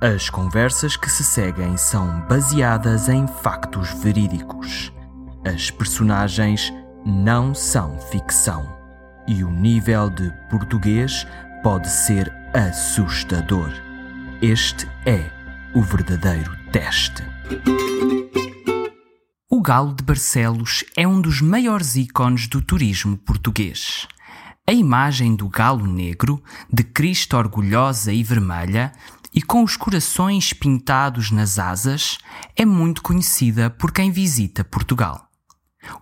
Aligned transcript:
As 0.00 0.28
conversas 0.28 0.94
que 0.94 1.10
se 1.10 1.24
seguem 1.24 1.74
são 1.78 2.20
baseadas 2.28 3.08
em 3.08 3.26
factos 3.26 3.94
verídicos. 4.02 4.92
As 5.42 5.70
personagens 5.70 6.70
não 7.06 7.54
são 7.54 7.98
ficção. 7.98 8.76
E 9.26 9.42
o 9.42 9.50
nível 9.50 10.10
de 10.10 10.30
português 10.50 11.26
pode 11.62 11.88
ser 11.88 12.30
assustador. 12.52 13.70
Este 14.42 14.86
é 15.06 15.30
o 15.74 15.80
verdadeiro 15.80 16.54
teste. 16.70 17.22
O 19.48 19.62
Galo 19.62 19.94
de 19.94 20.04
Barcelos 20.04 20.84
é 20.94 21.08
um 21.08 21.22
dos 21.22 21.40
maiores 21.40 21.96
ícones 21.96 22.48
do 22.48 22.60
turismo 22.60 23.16
português. 23.16 24.06
A 24.68 24.72
imagem 24.72 25.36
do 25.36 25.48
galo 25.48 25.86
negro, 25.86 26.42
de 26.68 26.82
crista 26.82 27.36
orgulhosa 27.36 28.12
e 28.12 28.24
vermelha, 28.24 28.90
e 29.36 29.42
com 29.42 29.62
os 29.62 29.76
corações 29.76 30.54
pintados 30.54 31.30
nas 31.30 31.58
asas, 31.58 32.16
é 32.56 32.64
muito 32.64 33.02
conhecida 33.02 33.68
por 33.68 33.92
quem 33.92 34.10
visita 34.10 34.64
Portugal. 34.64 35.28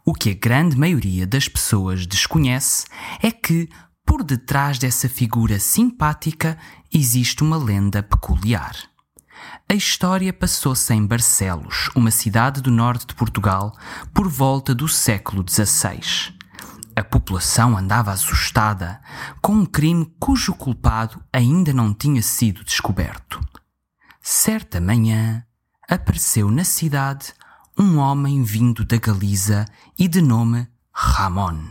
O 0.06 0.15
que 0.15 0.30
a 0.30 0.34
grande 0.34 0.79
maioria 0.79 1.27
das 1.27 1.48
pessoas 1.48 2.06
desconhece 2.06 2.87
é 3.20 3.33
que, 3.33 3.69
por 4.06 4.23
detrás 4.23 4.78
dessa 4.78 5.09
figura 5.09 5.59
simpática, 5.59 6.56
existe 6.92 7.42
uma 7.42 7.56
lenda 7.56 8.05
peculiar. 8.05 8.77
A 9.69 9.75
história 9.75 10.33
passou-se 10.33 10.95
em 10.95 11.05
Barcelos, 11.05 11.91
uma 11.97 12.12
cidade 12.12 12.62
do 12.62 12.70
norte 12.70 13.05
de 13.05 13.14
Portugal, 13.14 13.77
por 14.14 14.28
volta 14.28 14.73
do 14.73 14.87
século 14.87 15.45
XVI. 15.47 16.33
A 16.97 17.03
população 17.03 17.77
andava 17.77 18.12
assustada 18.12 19.01
com 19.42 19.53
um 19.53 19.66
crime 19.66 20.06
cujo 20.20 20.55
culpado 20.55 21.20
ainda 21.33 21.73
não 21.73 21.92
tinha 21.92 22.23
sido 22.23 22.62
descoberto. 22.62 23.23
Certa 24.27 24.80
manhã, 24.80 25.45
apareceu 25.87 26.51
na 26.51 26.64
cidade 26.64 27.34
um 27.78 27.98
homem 27.98 28.42
vindo 28.42 28.83
da 28.83 28.97
Galiza 28.97 29.67
e 29.98 30.08
de 30.08 30.22
nome 30.22 30.67
Ramon. 30.91 31.69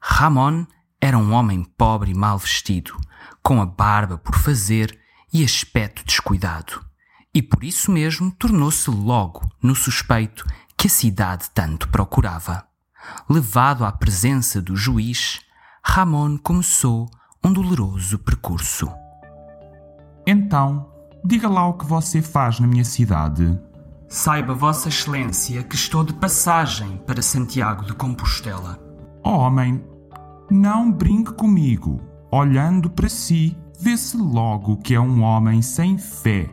Ramon 0.00 0.64
era 0.98 1.18
um 1.18 1.34
homem 1.34 1.62
pobre 1.62 2.12
e 2.12 2.14
mal 2.14 2.38
vestido, 2.38 2.98
com 3.42 3.60
a 3.60 3.66
barba 3.66 4.16
por 4.16 4.36
fazer 4.36 4.98
e 5.30 5.44
aspecto 5.44 6.02
descuidado, 6.02 6.82
e 7.34 7.42
por 7.42 7.62
isso 7.62 7.92
mesmo 7.92 8.30
tornou-se 8.30 8.90
logo 8.90 9.46
no 9.62 9.74
suspeito 9.74 10.46
que 10.78 10.86
a 10.86 10.90
cidade 10.90 11.50
tanto 11.50 11.90
procurava. 11.90 12.66
Levado 13.28 13.84
à 13.84 13.92
presença 13.92 14.62
do 14.62 14.74
juiz, 14.74 15.40
Ramon 15.84 16.38
começou 16.38 17.06
um 17.44 17.52
doloroso 17.52 18.18
percurso. 18.18 18.90
Então, 20.26 20.95
diga 21.26 21.48
lá 21.48 21.66
o 21.66 21.74
que 21.74 21.84
você 21.84 22.22
faz 22.22 22.60
na 22.60 22.66
minha 22.68 22.84
cidade. 22.84 23.58
Saiba, 24.08 24.54
Vossa 24.54 24.88
Excelência, 24.88 25.64
que 25.64 25.74
estou 25.74 26.04
de 26.04 26.12
passagem 26.12 27.02
para 27.04 27.20
Santiago 27.20 27.84
de 27.84 27.92
Compostela. 27.92 28.78
Oh, 29.24 29.30
homem, 29.30 29.84
não 30.48 30.90
brinque 30.92 31.32
comigo. 31.32 32.00
Olhando 32.30 32.88
para 32.88 33.08
si, 33.08 33.56
vê-se 33.80 34.16
logo 34.16 34.76
que 34.76 34.94
é 34.94 35.00
um 35.00 35.22
homem 35.22 35.60
sem 35.60 35.98
fé. 35.98 36.48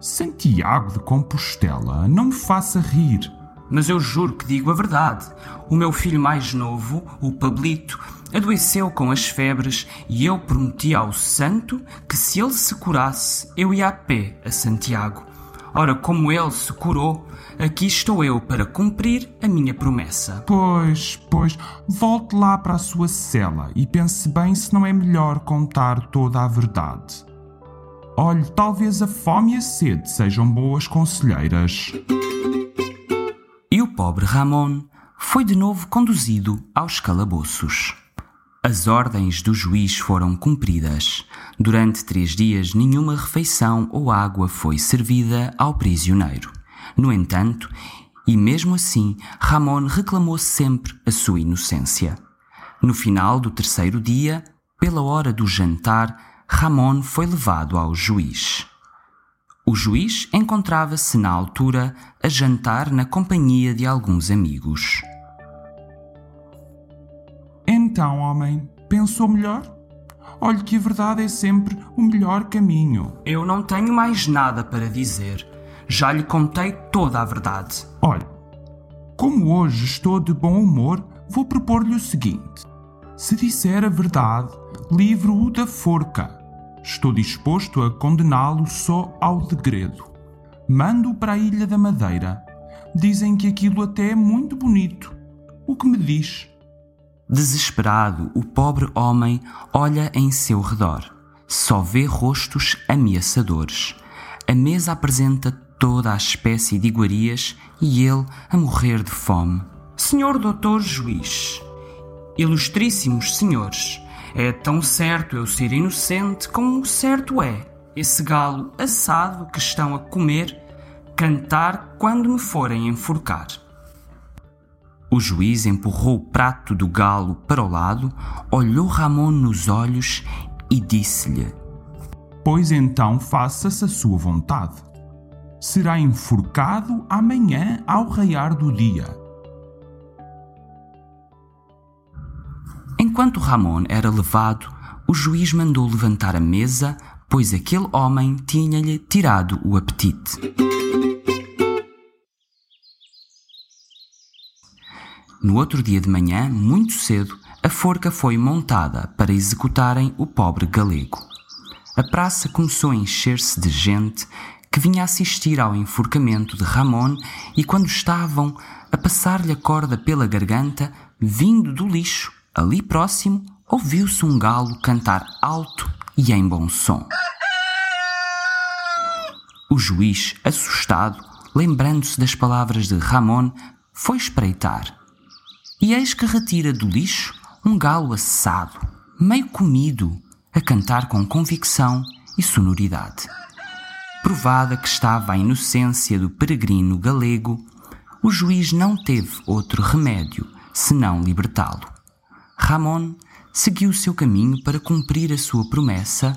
Santiago 0.00 0.92
de 0.92 1.00
Compostela, 1.00 2.08
não 2.08 2.26
me 2.26 2.32
faça 2.32 2.80
rir. 2.80 3.30
Mas 3.70 3.90
eu 3.90 4.00
juro 4.00 4.34
que 4.34 4.46
digo 4.46 4.70
a 4.70 4.74
verdade. 4.74 5.26
O 5.68 5.76
meu 5.76 5.92
filho 5.92 6.20
mais 6.20 6.54
novo, 6.54 7.02
o 7.20 7.32
Pablito, 7.32 7.98
adoeceu 8.34 8.90
com 8.90 9.10
as 9.10 9.28
febres 9.28 9.86
e 10.08 10.26
eu 10.26 10.38
prometi 10.38 10.94
ao 10.94 11.12
santo 11.12 11.80
que 12.08 12.16
se 12.16 12.40
ele 12.40 12.52
se 12.52 12.74
curasse, 12.74 13.48
eu 13.56 13.72
ia 13.72 13.88
a 13.88 13.92
pé 13.92 14.40
a 14.44 14.50
Santiago. 14.50 15.24
Ora, 15.76 15.94
como 15.94 16.30
ele 16.30 16.50
se 16.50 16.72
curou, 16.72 17.26
aqui 17.58 17.86
estou 17.86 18.22
eu 18.22 18.40
para 18.40 18.64
cumprir 18.64 19.28
a 19.42 19.48
minha 19.48 19.74
promessa. 19.74 20.44
Pois, 20.46 21.16
pois, 21.30 21.58
volte 21.88 22.36
lá 22.36 22.56
para 22.58 22.74
a 22.74 22.78
sua 22.78 23.08
cela 23.08 23.70
e 23.74 23.86
pense 23.86 24.28
bem 24.28 24.54
se 24.54 24.72
não 24.72 24.86
é 24.86 24.92
melhor 24.92 25.40
contar 25.40 26.08
toda 26.08 26.42
a 26.42 26.48
verdade. 26.48 27.24
Olhe, 28.16 28.44
talvez 28.52 29.02
a 29.02 29.08
fome 29.08 29.54
e 29.54 29.56
a 29.56 29.60
sede 29.60 30.08
sejam 30.08 30.48
boas 30.48 30.86
conselheiras. 30.86 31.92
E 33.70 33.82
o 33.82 33.88
pobre 33.88 34.24
Ramon 34.24 34.82
foi 35.18 35.44
de 35.44 35.56
novo 35.56 35.88
conduzido 35.88 36.62
aos 36.72 37.00
calabouços. 37.00 38.03
As 38.66 38.88
ordens 38.88 39.42
do 39.42 39.52
juiz 39.52 39.98
foram 39.98 40.34
cumpridas. 40.34 41.26
Durante 41.60 42.02
três 42.02 42.30
dias, 42.30 42.72
nenhuma 42.72 43.14
refeição 43.14 43.90
ou 43.92 44.10
água 44.10 44.48
foi 44.48 44.78
servida 44.78 45.52
ao 45.58 45.74
prisioneiro. 45.74 46.50
No 46.96 47.12
entanto, 47.12 47.68
e 48.26 48.34
mesmo 48.38 48.74
assim, 48.74 49.18
Ramon 49.38 49.84
reclamou 49.84 50.38
sempre 50.38 50.94
a 51.04 51.10
sua 51.10 51.40
inocência. 51.40 52.16
No 52.80 52.94
final 52.94 53.38
do 53.38 53.50
terceiro 53.50 54.00
dia, 54.00 54.42
pela 54.80 55.02
hora 55.02 55.30
do 55.30 55.46
jantar, 55.46 56.44
Ramon 56.48 57.02
foi 57.02 57.26
levado 57.26 57.76
ao 57.76 57.94
juiz. 57.94 58.66
O 59.66 59.76
juiz 59.76 60.26
encontrava-se 60.32 61.18
na 61.18 61.28
altura 61.28 61.94
a 62.22 62.30
jantar 62.30 62.90
na 62.90 63.04
companhia 63.04 63.74
de 63.74 63.84
alguns 63.84 64.30
amigos. 64.30 65.02
Então, 67.94 68.18
homem, 68.18 68.68
pensou 68.88 69.28
melhor? 69.28 69.62
Olhe 70.40 70.64
que 70.64 70.74
a 70.74 70.80
verdade 70.80 71.22
é 71.22 71.28
sempre 71.28 71.78
o 71.96 72.02
melhor 72.02 72.46
caminho. 72.46 73.12
Eu 73.24 73.46
não 73.46 73.62
tenho 73.62 73.92
mais 73.92 74.26
nada 74.26 74.64
para 74.64 74.88
dizer. 74.88 75.46
Já 75.86 76.10
lhe 76.10 76.24
contei 76.24 76.72
toda 76.90 77.20
a 77.20 77.24
verdade. 77.24 77.86
Olhe, 78.02 78.26
como 79.16 79.54
hoje 79.54 79.84
estou 79.84 80.18
de 80.18 80.34
bom 80.34 80.60
humor, 80.60 81.06
vou 81.28 81.44
propor-lhe 81.44 81.94
o 81.94 82.00
seguinte: 82.00 82.64
se 83.16 83.36
disser 83.36 83.84
a 83.84 83.88
verdade, 83.88 84.52
livro-o 84.90 85.48
da 85.48 85.64
forca. 85.64 86.36
Estou 86.82 87.12
disposto 87.12 87.80
a 87.80 87.92
condená-lo 87.92 88.66
só 88.66 89.16
ao 89.20 89.46
degredo. 89.46 90.02
Mando-o 90.68 91.14
para 91.14 91.34
a 91.34 91.38
Ilha 91.38 91.64
da 91.64 91.78
Madeira. 91.78 92.44
Dizem 92.92 93.36
que 93.36 93.46
aquilo 93.46 93.82
até 93.82 94.10
é 94.10 94.14
muito 94.16 94.56
bonito. 94.56 95.14
O 95.64 95.76
que 95.76 95.86
me 95.86 95.96
diz? 95.96 96.52
Desesperado, 97.34 98.30
o 98.32 98.44
pobre 98.44 98.88
homem 98.94 99.40
olha 99.72 100.08
em 100.14 100.30
seu 100.30 100.60
redor. 100.60 101.12
Só 101.48 101.80
vê 101.80 102.04
rostos 102.04 102.76
ameaçadores. 102.88 103.96
A 104.46 104.54
mesa 104.54 104.92
apresenta 104.92 105.50
toda 105.76 106.12
a 106.12 106.16
espécie 106.16 106.78
de 106.78 106.86
iguarias 106.86 107.56
e 107.80 108.06
ele 108.06 108.24
a 108.48 108.56
morrer 108.56 109.02
de 109.02 109.10
fome. 109.10 109.60
Senhor 109.96 110.38
Doutor 110.38 110.80
Juiz, 110.80 111.60
ilustríssimos 112.38 113.36
senhores, 113.36 114.00
é 114.32 114.52
tão 114.52 114.80
certo 114.80 115.34
eu 115.34 115.44
ser 115.44 115.72
inocente 115.72 116.48
como 116.48 116.86
certo 116.86 117.42
é 117.42 117.66
esse 117.96 118.22
galo 118.22 118.72
assado 118.78 119.50
que 119.50 119.58
estão 119.58 119.92
a 119.96 119.98
comer 119.98 120.56
cantar 121.16 121.96
quando 121.98 122.28
me 122.28 122.38
forem 122.38 122.86
enforcar. 122.86 123.63
O 125.14 125.20
juiz 125.20 125.64
empurrou 125.64 126.16
o 126.16 126.20
prato 126.20 126.74
do 126.74 126.88
galo 126.88 127.36
para 127.46 127.62
o 127.62 127.68
lado, 127.68 128.12
olhou 128.50 128.88
Ramon 128.88 129.30
nos 129.30 129.68
olhos 129.68 130.24
e 130.68 130.80
disse-lhe: 130.80 131.54
Pois 132.44 132.72
então 132.72 133.20
faça-se 133.20 133.84
a 133.84 133.86
sua 133.86 134.18
vontade. 134.18 134.74
Será 135.60 136.00
enforcado 136.00 137.06
amanhã 137.08 137.78
ao 137.86 138.08
raiar 138.08 138.56
do 138.56 138.72
dia. 138.72 139.06
Enquanto 142.98 143.38
Ramon 143.38 143.84
era 143.88 144.10
levado, 144.10 144.66
o 145.06 145.14
juiz 145.14 145.52
mandou 145.52 145.86
levantar 145.86 146.34
a 146.34 146.40
mesa, 146.40 146.96
pois 147.28 147.54
aquele 147.54 147.86
homem 147.92 148.34
tinha-lhe 148.34 148.98
tirado 148.98 149.60
o 149.64 149.76
apetite. 149.76 150.63
No 155.44 155.56
outro 155.56 155.82
dia 155.82 156.00
de 156.00 156.08
manhã, 156.08 156.48
muito 156.48 156.94
cedo, 156.94 157.38
a 157.62 157.68
forca 157.68 158.10
foi 158.10 158.38
montada 158.38 159.08
para 159.14 159.30
executarem 159.30 160.14
o 160.16 160.26
pobre 160.26 160.64
galego. 160.64 161.18
A 161.98 162.02
praça 162.02 162.48
começou 162.48 162.92
a 162.92 162.96
encher-se 162.96 163.60
de 163.60 163.68
gente 163.68 164.26
que 164.72 164.80
vinha 164.80 165.04
assistir 165.04 165.60
ao 165.60 165.76
enforcamento 165.76 166.56
de 166.56 166.64
Ramon 166.64 167.14
e 167.54 167.62
quando 167.62 167.84
estavam 167.84 168.56
a 168.90 168.96
passar-lhe 168.96 169.52
a 169.52 169.56
corda 169.56 169.98
pela 169.98 170.26
garganta, 170.26 170.90
vindo 171.20 171.74
do 171.74 171.86
lixo, 171.86 172.32
ali 172.54 172.80
próximo, 172.80 173.44
ouviu-se 173.68 174.24
um 174.24 174.38
galo 174.38 174.80
cantar 174.80 175.26
alto 175.42 175.92
e 176.16 176.32
em 176.32 176.48
bom 176.48 176.70
som. 176.70 177.06
O 179.70 179.78
juiz, 179.78 180.36
assustado, 180.42 181.22
lembrando-se 181.54 182.18
das 182.18 182.34
palavras 182.34 182.88
de 182.88 182.96
Ramon, 182.96 183.52
foi 183.92 184.16
espreitar 184.16 185.03
e 185.84 185.92
eis 185.92 186.14
que 186.14 186.24
retira 186.24 186.72
do 186.72 186.88
lixo 186.88 187.34
um 187.62 187.76
galo 187.76 188.14
assado, 188.14 188.80
meio 189.20 189.46
comido, 189.48 190.18
a 190.50 190.58
cantar 190.58 191.08
com 191.08 191.26
convicção 191.26 192.02
e 192.38 192.42
sonoridade. 192.42 193.28
provada 194.22 194.78
que 194.78 194.88
estava 194.88 195.34
a 195.34 195.36
inocência 195.36 196.18
do 196.18 196.30
peregrino 196.30 196.96
galego, 196.96 197.62
o 198.22 198.30
juiz 198.30 198.72
não 198.72 198.96
teve 198.96 199.42
outro 199.44 199.82
remédio 199.82 200.48
senão 200.72 201.22
libertá-lo. 201.22 201.86
Ramon 202.56 203.14
seguiu 203.52 203.92
seu 203.92 204.14
caminho 204.14 204.62
para 204.64 204.80
cumprir 204.80 205.34
a 205.34 205.36
sua 205.36 205.68
promessa 205.68 206.32